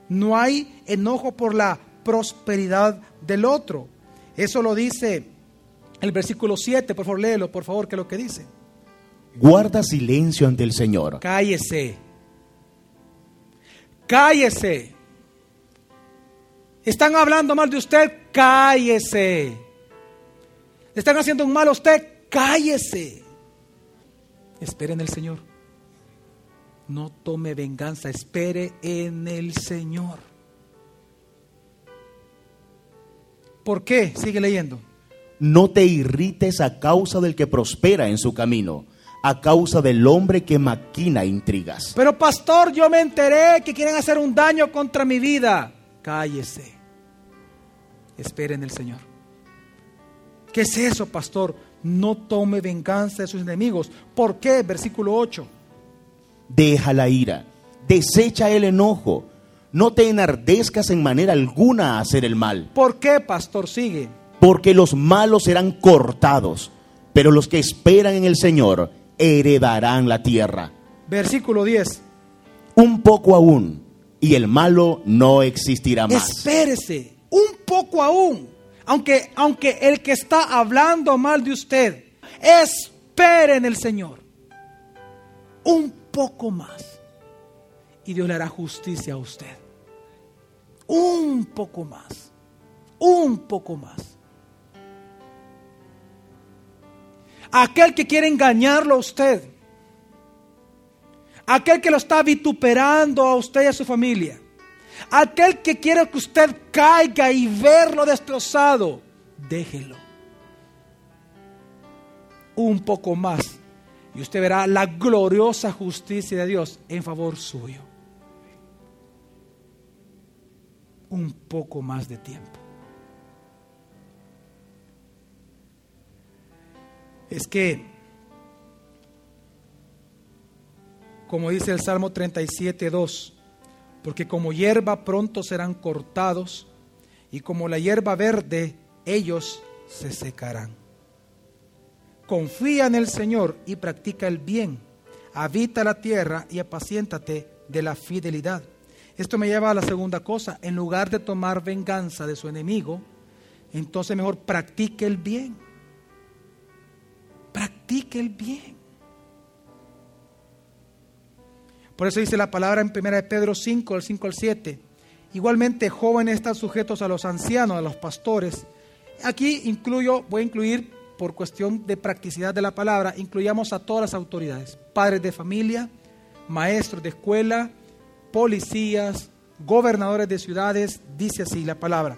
no 0.08 0.37
hay 0.37 0.82
enojo 0.87 1.37
por 1.37 1.54
la 1.54 1.78
prosperidad 2.04 3.00
del 3.26 3.44
otro. 3.44 3.88
Eso 4.37 4.62
lo 4.62 4.75
dice 4.75 5.26
el 6.00 6.12
versículo 6.12 6.56
7, 6.56 6.94
por 6.94 7.04
favor, 7.04 7.20
léelo, 7.20 7.50
por 7.50 7.64
favor, 7.64 7.88
que 7.88 7.96
es 7.96 7.98
lo 7.98 8.08
que 8.08 8.16
dice. 8.16 8.46
Guarda 9.37 9.82
silencio 9.82 10.48
ante 10.48 10.64
el 10.64 10.72
Señor. 10.72 11.20
Cállese. 11.20 11.96
Cállese. 14.06 14.97
Están 16.88 17.14
hablando 17.16 17.54
mal 17.54 17.68
de 17.68 17.76
usted, 17.76 18.11
cállese. 18.33 19.59
Le 20.95 20.99
están 20.99 21.18
haciendo 21.18 21.45
un 21.45 21.52
mal 21.52 21.68
a 21.68 21.73
usted, 21.73 22.25
cállese. 22.30 23.23
Espere 24.59 24.95
en 24.95 25.02
el 25.02 25.09
Señor. 25.11 25.38
No 26.88 27.11
tome 27.11 27.54
venganza, 27.54 28.09
espere 28.09 28.73
en 28.80 29.28
el 29.28 29.52
Señor. 29.52 30.18
¿Por 33.64 33.85
qué? 33.85 34.14
Sigue 34.16 34.40
leyendo. 34.40 34.80
No 35.40 35.68
te 35.68 35.85
irrites 35.85 36.62
a 36.62 36.80
causa 36.80 37.21
del 37.21 37.35
que 37.35 37.47
prospera 37.47 38.09
en 38.09 38.16
su 38.16 38.33
camino, 38.33 38.87
a 39.23 39.42
causa 39.42 39.83
del 39.83 40.07
hombre 40.07 40.42
que 40.42 40.59
maquina 40.59 41.26
intrigas. 41.26 41.92
Pero 41.95 42.16
pastor, 42.16 42.73
yo 42.73 42.88
me 42.88 43.00
enteré 43.00 43.62
que 43.62 43.75
quieren 43.75 43.95
hacer 43.95 44.16
un 44.16 44.35
daño 44.35 44.73
contra 44.73 45.04
mi 45.04 45.18
vida. 45.18 45.75
Cállese. 46.00 46.77
Espere 48.18 48.54
en 48.54 48.62
el 48.62 48.70
Señor. 48.70 48.98
¿Qué 50.52 50.62
es 50.62 50.76
eso, 50.76 51.06
pastor? 51.06 51.54
No 51.82 52.16
tome 52.16 52.60
venganza 52.60 53.22
de 53.22 53.28
sus 53.28 53.42
enemigos. 53.42 53.90
¿Por 54.14 54.37
qué? 54.37 54.62
Versículo 54.62 55.14
8. 55.14 55.46
Deja 56.48 56.92
la 56.92 57.08
ira, 57.08 57.44
desecha 57.87 58.50
el 58.50 58.64
enojo, 58.64 59.25
no 59.72 59.92
te 59.92 60.08
enardezcas 60.08 60.88
en 60.90 61.02
manera 61.02 61.34
alguna 61.34 61.98
a 61.98 62.00
hacer 62.00 62.25
el 62.25 62.34
mal, 62.37 62.70
¿Por 62.75 62.98
qué, 62.98 63.20
pastor? 63.20 63.68
Sigue. 63.68 64.08
porque 64.40 64.72
los 64.72 64.94
malos 64.94 65.44
serán 65.44 65.72
cortados, 65.72 66.70
pero 67.12 67.30
los 67.30 67.48
que 67.48 67.58
esperan 67.58 68.14
en 68.14 68.25
el 68.25 68.37
Señor 68.37 68.90
heredarán 69.18 70.08
la 70.08 70.22
tierra. 70.22 70.72
Versículo 71.06 71.64
10. 71.64 72.00
Un 72.76 73.02
poco 73.02 73.34
aún, 73.34 73.82
y 74.20 74.34
el 74.34 74.48
malo 74.48 75.02
no 75.04 75.42
existirá 75.42 76.06
más. 76.08 76.30
Espérese, 76.30 77.14
un 77.30 77.58
poco 77.64 78.02
aún. 78.02 78.49
Aunque, 78.87 79.30
aunque 79.37 79.78
el 79.82 80.02
que 80.02 80.12
está 80.12 80.58
hablando 80.58 81.18
mal 81.18 81.44
de 81.44 81.52
usted, 81.52 82.04
espere 82.40 83.56
en 83.56 83.64
el 83.66 83.76
Señor. 83.76 84.18
Un 85.64 85.90
poco 86.11 86.50
más. 86.50 87.00
Y 88.04 88.14
Dios 88.14 88.26
le 88.26 88.35
hará 88.35 88.49
justicia 88.49 89.12
a 89.12 89.18
usted. 89.18 89.56
Un 90.87 91.44
poco 91.44 91.85
más. 91.85 92.32
Un 92.99 93.38
poco 93.40 93.76
más. 93.76 94.16
Aquel 97.50 97.94
que 97.94 98.06
quiere 98.06 98.26
engañarlo 98.26 98.94
a 98.94 98.99
usted. 98.99 99.50
Aquel 101.47 101.80
que 101.80 101.90
lo 101.90 101.99
está 101.99 102.23
vituperando 102.23 103.26
a 103.26 103.37
usted 103.37 103.62
y 103.62 103.66
a 103.66 103.73
su 103.73 103.85
familia. 103.85 104.40
Aquel 105.10 105.62
que 105.62 105.78
quiere 105.78 106.08
que 106.08 106.18
usted 106.18 106.54
caiga 106.70 107.30
y 107.30 107.46
verlo 107.46 108.04
destrozado, 108.04 109.00
déjelo. 109.48 109.96
Un 112.56 112.80
poco 112.80 113.14
más. 113.14 113.58
Y 114.14 114.20
usted 114.20 114.40
verá 114.40 114.66
la 114.66 114.86
gloriosa 114.86 115.70
justicia 115.72 116.38
de 116.38 116.46
Dios 116.46 116.80
en 116.88 117.02
favor 117.02 117.36
suyo. 117.36 117.80
Un 121.10 121.32
poco 121.32 121.80
más 121.80 122.08
de 122.08 122.18
tiempo. 122.18 122.58
Es 127.30 127.46
que, 127.46 127.84
como 131.26 131.50
dice 131.50 131.72
el 131.72 131.80
Salmo 131.80 132.10
37, 132.10 132.90
2, 132.90 133.38
porque 134.08 134.26
como 134.26 134.54
hierba 134.54 135.04
pronto 135.04 135.42
serán 135.42 135.74
cortados, 135.74 136.66
y 137.30 137.40
como 137.40 137.68
la 137.68 137.78
hierba 137.78 138.16
verde, 138.16 138.74
ellos 139.04 139.62
se 139.86 140.12
secarán. 140.12 140.74
Confía 142.26 142.86
en 142.86 142.94
el 142.94 143.06
Señor 143.06 143.58
y 143.66 143.76
practica 143.76 144.26
el 144.26 144.38
bien. 144.38 144.78
Habita 145.34 145.84
la 145.84 146.00
tierra 146.00 146.46
y 146.48 146.58
apaciéntate 146.58 147.50
de 147.68 147.82
la 147.82 147.94
fidelidad. 147.94 148.62
Esto 149.14 149.36
me 149.36 149.46
lleva 149.46 149.72
a 149.72 149.74
la 149.74 149.82
segunda 149.82 150.20
cosa. 150.20 150.58
En 150.62 150.74
lugar 150.74 151.10
de 151.10 151.18
tomar 151.18 151.62
venganza 151.62 152.26
de 152.26 152.34
su 152.34 152.48
enemigo, 152.48 153.02
entonces 153.74 154.16
mejor 154.16 154.38
practique 154.38 155.04
el 155.04 155.18
bien. 155.18 155.54
Practique 157.52 158.18
el 158.18 158.30
bien. 158.30 158.77
Por 161.98 162.06
eso 162.06 162.20
dice 162.20 162.36
la 162.36 162.48
palabra 162.48 162.80
en 162.80 162.92
1 162.94 163.28
Pedro 163.28 163.56
5, 163.56 163.94
del 163.94 164.02
5 164.04 164.26
al 164.28 164.32
7. 164.32 164.78
Igualmente, 165.34 165.88
jóvenes 165.88 166.36
están 166.36 166.54
sujetos 166.54 167.02
a 167.02 167.08
los 167.08 167.24
ancianos, 167.24 167.76
a 167.76 167.80
los 167.80 167.96
pastores. 167.96 168.66
Aquí 169.24 169.62
incluyo, 169.64 170.22
voy 170.30 170.42
a 170.42 170.44
incluir 170.44 170.92
por 171.18 171.34
cuestión 171.34 171.88
de 171.88 171.96
practicidad 171.96 172.54
de 172.54 172.62
la 172.62 172.72
palabra, 172.72 173.14
incluyamos 173.16 173.72
a 173.72 173.80
todas 173.80 174.02
las 174.02 174.14
autoridades, 174.14 174.78
padres 174.94 175.20
de 175.22 175.32
familia, 175.32 175.90
maestros 176.46 177.02
de 177.02 177.08
escuela, 177.08 177.72
policías, 178.32 179.30
gobernadores 179.66 180.28
de 180.28 180.38
ciudades, 180.38 181.00
dice 181.16 181.42
así 181.42 181.64
la 181.64 181.74
palabra. 181.74 182.16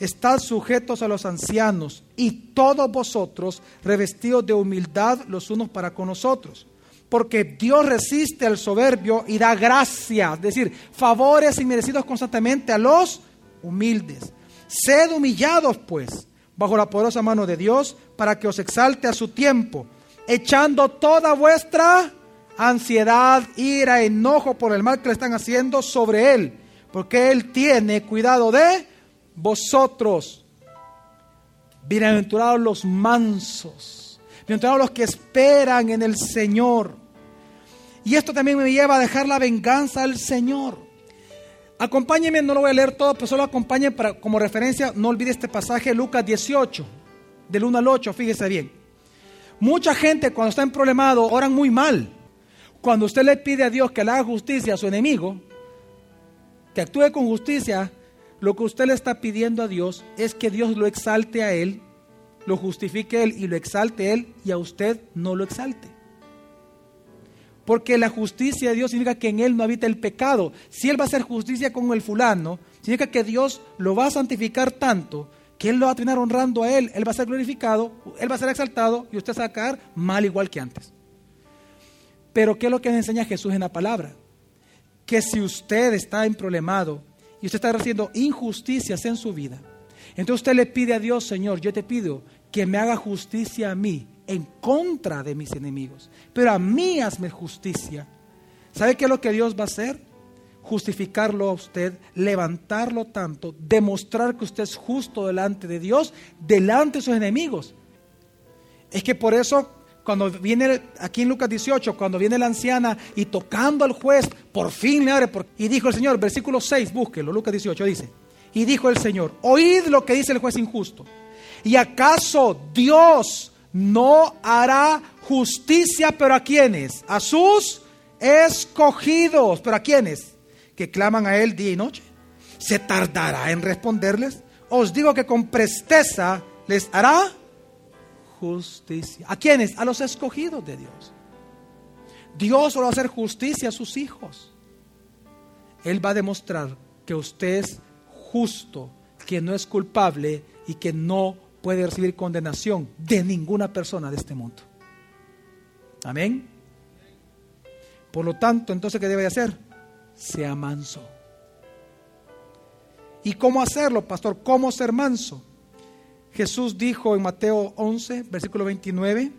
Estad 0.00 0.40
sujetos 0.40 1.02
a 1.02 1.06
los 1.08 1.24
ancianos 1.24 2.02
y 2.16 2.32
todos 2.54 2.90
vosotros 2.90 3.62
revestidos 3.84 4.44
de 4.44 4.52
humildad 4.52 5.20
los 5.28 5.48
unos 5.48 5.68
para 5.68 5.94
con 5.94 6.08
nosotros. 6.08 6.66
Porque 7.16 7.44
Dios 7.44 7.86
resiste 7.86 8.44
al 8.44 8.58
soberbio 8.58 9.24
y 9.26 9.38
da 9.38 9.54
gracia, 9.54 10.34
es 10.34 10.42
decir, 10.42 10.70
favores 10.92 11.58
inmerecidos 11.58 12.04
constantemente 12.04 12.74
a 12.74 12.76
los 12.76 13.22
humildes. 13.62 14.34
Sed 14.66 15.10
humillados, 15.12 15.78
pues, 15.78 16.28
bajo 16.54 16.76
la 16.76 16.90
poderosa 16.90 17.22
mano 17.22 17.46
de 17.46 17.56
Dios, 17.56 17.96
para 18.16 18.38
que 18.38 18.46
os 18.46 18.58
exalte 18.58 19.08
a 19.08 19.14
su 19.14 19.28
tiempo, 19.28 19.86
echando 20.28 20.90
toda 20.90 21.32
vuestra 21.32 22.12
ansiedad, 22.58 23.42
ira, 23.56 24.02
enojo 24.02 24.52
por 24.52 24.74
el 24.74 24.82
mal 24.82 25.00
que 25.00 25.08
le 25.08 25.14
están 25.14 25.32
haciendo 25.32 25.80
sobre 25.80 26.34
Él, 26.34 26.52
porque 26.92 27.30
Él 27.30 27.50
tiene 27.50 28.02
cuidado 28.02 28.52
de 28.52 28.86
vosotros. 29.34 30.44
Bienaventurados 31.88 32.60
los 32.60 32.84
mansos, 32.84 34.20
bienaventurados 34.46 34.80
los 34.80 34.90
que 34.90 35.04
esperan 35.04 35.88
en 35.88 36.02
el 36.02 36.18
Señor. 36.18 37.05
Y 38.06 38.14
esto 38.14 38.32
también 38.32 38.56
me 38.56 38.70
lleva 38.70 38.94
a 38.94 39.00
dejar 39.00 39.26
la 39.26 39.40
venganza 39.40 40.04
al 40.04 40.16
Señor. 40.16 40.78
Acompáñenme, 41.76 42.40
no 42.40 42.54
lo 42.54 42.60
voy 42.60 42.70
a 42.70 42.74
leer 42.74 42.92
todo, 42.92 43.14
pero 43.14 43.26
solo 43.26 43.42
acompáñenme 43.42 43.96
para, 43.96 44.14
como 44.14 44.38
referencia, 44.38 44.92
no 44.94 45.08
olvide 45.08 45.32
este 45.32 45.48
pasaje, 45.48 45.92
Lucas 45.92 46.24
18, 46.24 46.86
del 47.48 47.64
1 47.64 47.78
al 47.78 47.88
8, 47.88 48.12
fíjese 48.12 48.48
bien. 48.48 48.70
Mucha 49.58 49.92
gente 49.92 50.32
cuando 50.32 50.50
está 50.50 50.62
en 50.62 50.70
problemado 50.70 51.26
oran 51.26 51.52
muy 51.52 51.68
mal. 51.68 52.08
Cuando 52.80 53.06
usted 53.06 53.24
le 53.24 53.38
pide 53.38 53.64
a 53.64 53.70
Dios 53.70 53.90
que 53.90 54.04
le 54.04 54.12
haga 54.12 54.22
justicia 54.22 54.74
a 54.74 54.76
su 54.76 54.86
enemigo, 54.86 55.40
que 56.76 56.82
actúe 56.82 57.10
con 57.10 57.26
justicia, 57.26 57.90
lo 58.38 58.54
que 58.54 58.62
usted 58.62 58.86
le 58.86 58.94
está 58.94 59.20
pidiendo 59.20 59.64
a 59.64 59.68
Dios 59.68 60.04
es 60.16 60.32
que 60.32 60.52
Dios 60.52 60.76
lo 60.76 60.86
exalte 60.86 61.42
a 61.42 61.52
él, 61.54 61.82
lo 62.46 62.56
justifique 62.56 63.18
a 63.18 63.24
él 63.24 63.34
y 63.36 63.48
lo 63.48 63.56
exalte 63.56 64.10
a 64.10 64.14
él 64.14 64.32
y 64.44 64.52
a 64.52 64.58
usted 64.58 65.00
no 65.16 65.34
lo 65.34 65.42
exalte. 65.42 65.95
Porque 67.66 67.98
la 67.98 68.08
justicia 68.08 68.70
de 68.70 68.76
Dios 68.76 68.92
significa 68.92 69.18
que 69.18 69.28
en 69.28 69.40
él 69.40 69.56
no 69.56 69.64
habita 69.64 69.86
el 69.86 69.98
pecado. 69.98 70.52
Si 70.70 70.88
él 70.88 70.98
va 70.98 71.04
a 71.04 71.08
hacer 71.08 71.22
justicia 71.22 71.72
con 71.72 71.92
el 71.92 72.00
fulano, 72.00 72.58
significa 72.80 73.10
que 73.10 73.24
Dios 73.24 73.60
lo 73.76 73.94
va 73.94 74.06
a 74.06 74.10
santificar 74.10 74.70
tanto 74.70 75.28
que 75.58 75.70
él 75.70 75.76
lo 75.76 75.86
va 75.86 75.92
a 75.92 75.94
terminar 75.94 76.18
honrando 76.18 76.62
a 76.62 76.70
él, 76.70 76.90
él 76.94 77.06
va 77.06 77.12
a 77.12 77.14
ser 77.14 77.26
glorificado, 77.26 77.92
él 78.20 78.30
va 78.30 78.34
a 78.34 78.38
ser 78.38 78.48
exaltado 78.48 79.06
y 79.10 79.16
usted 79.16 79.34
va 79.38 79.44
a 79.44 79.52
quedar 79.52 79.78
mal 79.94 80.24
igual 80.24 80.50
que 80.50 80.60
antes. 80.60 80.92
Pero 82.32 82.58
¿qué 82.58 82.66
es 82.66 82.70
lo 82.70 82.80
que 82.80 82.90
enseña 82.90 83.24
Jesús 83.24 83.54
en 83.54 83.60
la 83.60 83.72
palabra? 83.72 84.14
Que 85.06 85.22
si 85.22 85.40
usted 85.40 85.94
está 85.94 86.26
en 86.26 86.34
problemado 86.34 87.02
y 87.40 87.46
usted 87.46 87.56
está 87.56 87.70
haciendo 87.70 88.10
injusticias 88.12 89.04
en 89.06 89.16
su 89.16 89.32
vida, 89.32 89.60
entonces 90.10 90.42
usted 90.42 90.54
le 90.54 90.66
pide 90.66 90.94
a 90.94 90.98
Dios, 90.98 91.24
Señor, 91.24 91.60
yo 91.60 91.72
te 91.72 91.82
pido 91.82 92.22
que 92.52 92.66
me 92.66 92.78
haga 92.78 92.96
justicia 92.96 93.70
a 93.70 93.74
mí 93.74 94.06
en 94.26 94.46
contra 94.60 95.22
de 95.22 95.34
mis 95.34 95.52
enemigos, 95.52 96.10
pero 96.32 96.52
a 96.52 96.58
mí 96.58 97.00
hazme 97.00 97.30
justicia. 97.30 98.06
¿Sabe 98.72 98.96
qué 98.96 99.04
es 99.04 99.10
lo 99.10 99.20
que 99.20 99.32
Dios 99.32 99.56
va 99.56 99.62
a 99.62 99.66
hacer? 99.66 100.00
Justificarlo 100.62 101.48
a 101.48 101.52
usted, 101.52 101.98
levantarlo 102.14 103.06
tanto, 103.06 103.54
demostrar 103.58 104.36
que 104.36 104.44
usted 104.44 104.64
es 104.64 104.76
justo 104.76 105.26
delante 105.26 105.66
de 105.66 105.78
Dios, 105.78 106.12
delante 106.40 106.98
de 106.98 107.02
sus 107.02 107.14
enemigos. 107.14 107.74
Es 108.90 109.02
que 109.02 109.14
por 109.14 109.32
eso 109.32 109.76
cuando 110.06 110.30
viene 110.30 110.80
aquí 111.00 111.22
en 111.22 111.28
Lucas 111.28 111.48
18, 111.48 111.96
cuando 111.96 112.16
viene 112.16 112.38
la 112.38 112.46
anciana 112.46 112.96
y 113.16 113.26
tocando 113.26 113.84
al 113.84 113.92
juez, 113.92 114.28
por 114.52 114.70
fin 114.70 115.04
le 115.04 115.10
abre. 115.10 115.28
y 115.58 115.66
dijo 115.66 115.88
el 115.88 115.94
Señor, 115.94 116.18
versículo 116.18 116.60
6, 116.60 116.92
búsquelo, 116.92 117.32
Lucas 117.32 117.52
18 117.52 117.84
dice. 117.84 118.08
Y 118.54 118.64
dijo 118.64 118.88
el 118.88 118.96
Señor, 118.96 119.34
oíd 119.42 119.86
lo 119.88 120.04
que 120.06 120.14
dice 120.14 120.32
el 120.32 120.38
juez 120.38 120.56
injusto. 120.56 121.04
¿Y 121.64 121.74
acaso 121.74 122.58
Dios 122.72 123.52
no 123.76 124.34
hará 124.42 125.02
justicia, 125.28 126.10
pero 126.16 126.34
a 126.34 126.40
quienes? 126.40 127.04
A 127.06 127.20
sus 127.20 127.82
escogidos, 128.18 129.60
pero 129.60 129.76
a 129.76 129.80
quienes? 129.80 130.34
Que 130.74 130.90
claman 130.90 131.26
a 131.26 131.36
Él 131.36 131.54
día 131.54 131.72
y 131.72 131.76
noche. 131.76 132.02
¿Se 132.56 132.78
tardará 132.78 133.50
en 133.50 133.60
responderles? 133.60 134.42
Os 134.70 134.94
digo 134.94 135.12
que 135.12 135.26
con 135.26 135.48
presteza 135.48 136.42
les 136.66 136.88
hará 136.90 137.30
justicia. 138.40 139.26
¿A 139.28 139.36
quiénes? 139.36 139.76
A 139.76 139.84
los 139.84 140.00
escogidos 140.00 140.64
de 140.64 140.78
Dios. 140.78 141.12
Dios 142.38 142.78
va 142.78 142.86
a 142.86 142.90
hacer 142.90 143.08
justicia 143.08 143.68
a 143.68 143.72
sus 143.72 143.98
hijos. 143.98 144.54
Él 145.84 146.02
va 146.02 146.10
a 146.10 146.14
demostrar 146.14 146.78
que 147.04 147.14
usted 147.14 147.58
es 147.58 147.78
justo, 148.32 148.88
que 149.26 149.42
no 149.42 149.54
es 149.54 149.66
culpable 149.66 150.42
y 150.66 150.76
que 150.76 150.94
no 150.94 151.36
puede 151.66 151.84
recibir 151.84 152.14
condenación 152.14 152.88
de 152.96 153.24
ninguna 153.24 153.72
persona 153.72 154.08
de 154.08 154.16
este 154.16 154.36
mundo. 154.36 154.62
Amén. 156.04 156.46
Por 158.12 158.24
lo 158.24 158.34
tanto, 158.38 158.72
entonces, 158.72 159.00
¿qué 159.00 159.08
debe 159.08 159.26
hacer? 159.26 159.58
Sea 160.14 160.54
manso. 160.54 161.02
¿Y 163.24 163.32
cómo 163.32 163.60
hacerlo, 163.60 164.06
pastor? 164.06 164.38
¿Cómo 164.44 164.70
ser 164.70 164.92
manso? 164.92 165.42
Jesús 166.30 166.78
dijo 166.78 167.16
en 167.16 167.22
Mateo 167.22 167.72
11, 167.74 168.26
versículo 168.30 168.64
29, 168.64 169.32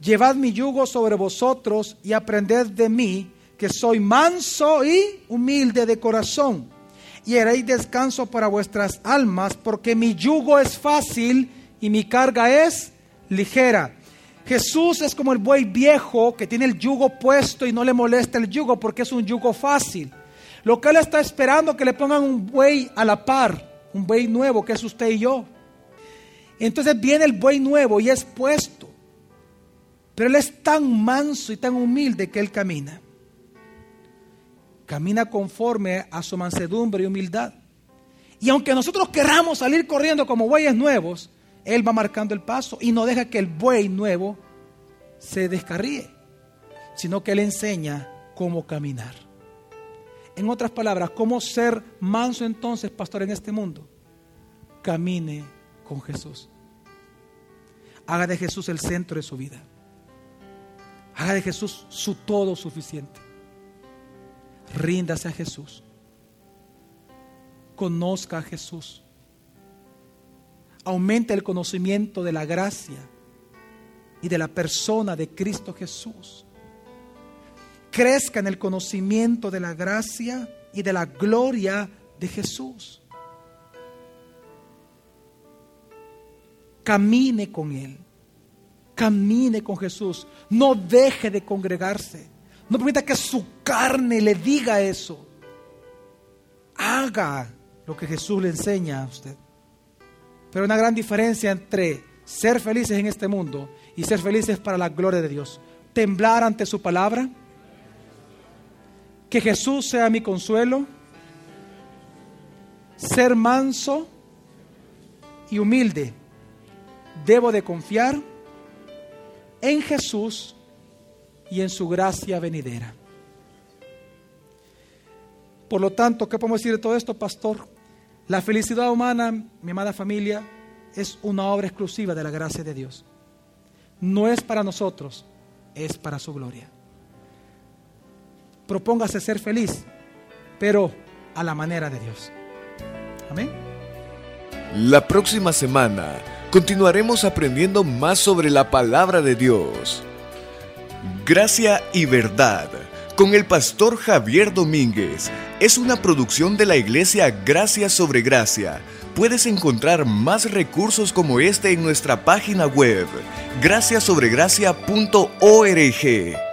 Llevad 0.00 0.36
mi 0.36 0.54
yugo 0.54 0.86
sobre 0.86 1.16
vosotros 1.16 1.98
y 2.02 2.14
aprended 2.14 2.68
de 2.68 2.88
mí, 2.88 3.30
que 3.58 3.68
soy 3.68 4.00
manso 4.00 4.82
y 4.86 5.20
humilde 5.28 5.84
de 5.84 6.00
corazón, 6.00 6.70
y 7.24 7.38
haréis 7.38 7.66
descanso 7.66 8.26
para 8.26 8.48
vuestras 8.48 9.00
almas, 9.04 9.54
porque 9.54 9.94
mi 9.94 10.14
yugo 10.14 10.58
es 10.58 10.78
fácil 10.78 11.50
y 11.80 11.90
mi 11.90 12.04
carga 12.04 12.64
es 12.64 12.92
ligera. 13.28 13.94
Jesús 14.46 15.00
es 15.02 15.14
como 15.14 15.32
el 15.32 15.38
buey 15.38 15.64
viejo 15.64 16.34
que 16.34 16.46
tiene 16.46 16.64
el 16.64 16.78
yugo 16.78 17.18
puesto 17.18 17.66
y 17.66 17.72
no 17.72 17.84
le 17.84 17.92
molesta 17.92 18.38
el 18.38 18.48
yugo 18.48 18.78
porque 18.78 19.02
es 19.02 19.12
un 19.12 19.24
yugo 19.24 19.52
fácil. 19.52 20.10
Lo 20.64 20.80
que 20.80 20.90
él 20.90 20.96
está 20.96 21.20
esperando 21.20 21.72
es 21.72 21.76
que 21.76 21.84
le 21.84 21.92
pongan 21.92 22.22
un 22.22 22.46
buey 22.46 22.90
a 22.94 23.04
la 23.04 23.24
par, 23.24 23.88
un 23.92 24.06
buey 24.06 24.26
nuevo 24.26 24.64
que 24.64 24.72
es 24.72 24.82
usted 24.82 25.10
y 25.10 25.18
yo. 25.18 25.44
Entonces 26.58 26.98
viene 27.00 27.24
el 27.24 27.32
buey 27.32 27.58
nuevo 27.60 28.00
y 28.00 28.10
es 28.10 28.24
puesto. 28.24 28.88
Pero 30.14 30.28
él 30.28 30.36
es 30.36 30.62
tan 30.62 31.02
manso 31.02 31.52
y 31.52 31.56
tan 31.56 31.74
humilde 31.74 32.30
que 32.30 32.38
él 32.38 32.50
camina. 32.50 33.00
Camina 34.92 35.24
conforme 35.24 36.06
a 36.10 36.22
su 36.22 36.36
mansedumbre 36.36 37.04
y 37.04 37.06
humildad. 37.06 37.54
Y 38.38 38.50
aunque 38.50 38.74
nosotros 38.74 39.08
queramos 39.08 39.60
salir 39.60 39.86
corriendo 39.86 40.26
como 40.26 40.46
bueyes 40.46 40.74
nuevos, 40.74 41.30
él 41.64 41.88
va 41.88 41.94
marcando 41.94 42.34
el 42.34 42.42
paso 42.42 42.76
y 42.78 42.92
no 42.92 43.06
deja 43.06 43.24
que 43.24 43.38
el 43.38 43.46
buey 43.46 43.88
nuevo 43.88 44.36
se 45.18 45.48
descarríe, 45.48 46.10
sino 46.94 47.24
que 47.24 47.32
él 47.32 47.38
enseña 47.38 48.06
cómo 48.34 48.66
caminar. 48.66 49.14
En 50.36 50.50
otras 50.50 50.70
palabras, 50.70 51.08
cómo 51.08 51.40
ser 51.40 51.82
manso 51.98 52.44
entonces, 52.44 52.90
pastor, 52.90 53.22
en 53.22 53.30
este 53.30 53.50
mundo. 53.50 53.88
Camine 54.82 55.42
con 55.88 56.02
Jesús. 56.02 56.50
Haga 58.06 58.26
de 58.26 58.36
Jesús 58.36 58.68
el 58.68 58.78
centro 58.78 59.16
de 59.16 59.22
su 59.22 59.38
vida. 59.38 59.64
Haga 61.16 61.32
de 61.32 61.40
Jesús 61.40 61.86
su 61.88 62.14
todo 62.14 62.54
suficiente. 62.54 63.31
Ríndase 64.74 65.28
a 65.28 65.32
Jesús. 65.32 65.82
Conozca 67.76 68.38
a 68.38 68.42
Jesús. 68.42 69.02
Aumente 70.84 71.34
el 71.34 71.42
conocimiento 71.42 72.22
de 72.22 72.32
la 72.32 72.44
gracia 72.44 72.98
y 74.20 74.28
de 74.28 74.38
la 74.38 74.48
persona 74.48 75.16
de 75.16 75.28
Cristo 75.28 75.74
Jesús. 75.74 76.44
Crezca 77.90 78.40
en 78.40 78.46
el 78.46 78.58
conocimiento 78.58 79.50
de 79.50 79.60
la 79.60 79.74
gracia 79.74 80.48
y 80.72 80.82
de 80.82 80.92
la 80.92 81.04
gloria 81.04 81.88
de 82.18 82.28
Jesús. 82.28 83.02
Camine 86.82 87.52
con 87.52 87.72
Él. 87.72 87.98
Camine 88.94 89.62
con 89.62 89.76
Jesús. 89.76 90.26
No 90.50 90.74
deje 90.74 91.30
de 91.30 91.44
congregarse. 91.44 92.31
No 92.72 92.78
permita 92.78 93.04
que 93.04 93.14
su 93.14 93.44
carne 93.62 94.22
le 94.22 94.34
diga 94.34 94.80
eso. 94.80 95.26
Haga 96.74 97.52
lo 97.86 97.94
que 97.94 98.06
Jesús 98.06 98.40
le 98.40 98.48
enseña 98.48 99.02
a 99.02 99.04
usted. 99.04 99.36
Pero 100.50 100.62
hay 100.62 100.64
una 100.64 100.78
gran 100.78 100.94
diferencia 100.94 101.50
entre 101.50 102.02
ser 102.24 102.60
felices 102.60 102.98
en 102.98 103.04
este 103.04 103.28
mundo 103.28 103.68
y 103.94 104.04
ser 104.04 104.20
felices 104.20 104.58
para 104.58 104.78
la 104.78 104.88
gloria 104.88 105.20
de 105.20 105.28
Dios. 105.28 105.60
Temblar 105.92 106.44
ante 106.44 106.64
su 106.64 106.80
palabra, 106.80 107.28
que 109.28 109.42
Jesús 109.42 109.90
sea 109.90 110.08
mi 110.08 110.22
consuelo, 110.22 110.86
ser 112.96 113.36
manso 113.36 114.08
y 115.50 115.58
humilde. 115.58 116.14
Debo 117.26 117.52
de 117.52 117.62
confiar 117.62 118.18
en 119.60 119.82
Jesús 119.82 120.56
y 121.52 121.60
en 121.60 121.68
su 121.68 121.86
gracia 121.86 122.40
venidera. 122.40 122.94
Por 125.68 125.82
lo 125.82 125.90
tanto, 125.90 126.26
¿qué 126.26 126.38
podemos 126.38 126.60
decir 126.60 126.72
de 126.72 126.78
todo 126.78 126.96
esto, 126.96 127.12
pastor? 127.12 127.68
La 128.26 128.40
felicidad 128.40 128.90
humana, 128.90 129.32
mi 129.60 129.70
amada 129.70 129.92
familia, 129.92 130.42
es 130.94 131.18
una 131.22 131.44
obra 131.48 131.66
exclusiva 131.66 132.14
de 132.14 132.24
la 132.24 132.30
gracia 132.30 132.64
de 132.64 132.72
Dios. 132.72 133.04
No 134.00 134.28
es 134.28 134.40
para 134.40 134.64
nosotros, 134.64 135.26
es 135.74 135.98
para 135.98 136.18
su 136.18 136.32
gloria. 136.32 136.70
Propóngase 138.66 139.20
ser 139.20 139.38
feliz, 139.38 139.84
pero 140.58 140.90
a 141.34 141.44
la 141.44 141.54
manera 141.54 141.90
de 141.90 142.00
Dios. 142.00 142.32
Amén. 143.30 143.50
La 144.74 145.06
próxima 145.06 145.52
semana 145.52 146.14
continuaremos 146.50 147.24
aprendiendo 147.24 147.84
más 147.84 148.18
sobre 148.20 148.48
la 148.48 148.70
palabra 148.70 149.20
de 149.20 149.34
Dios. 149.34 150.02
Gracia 151.24 151.82
y 151.92 152.06
verdad 152.06 152.68
con 153.16 153.34
el 153.34 153.44
pastor 153.44 153.96
Javier 153.96 154.54
Domínguez 154.54 155.30
es 155.60 155.78
una 155.78 156.00
producción 156.00 156.56
de 156.56 156.66
la 156.66 156.76
iglesia 156.76 157.30
Gracia 157.44 157.88
sobre 157.88 158.22
Gracia. 158.22 158.80
Puedes 159.14 159.46
encontrar 159.46 160.04
más 160.04 160.50
recursos 160.50 161.12
como 161.12 161.38
este 161.40 161.72
en 161.72 161.82
nuestra 161.82 162.24
página 162.24 162.66
web, 162.66 163.06
graciasobregracia.org. 163.60 166.51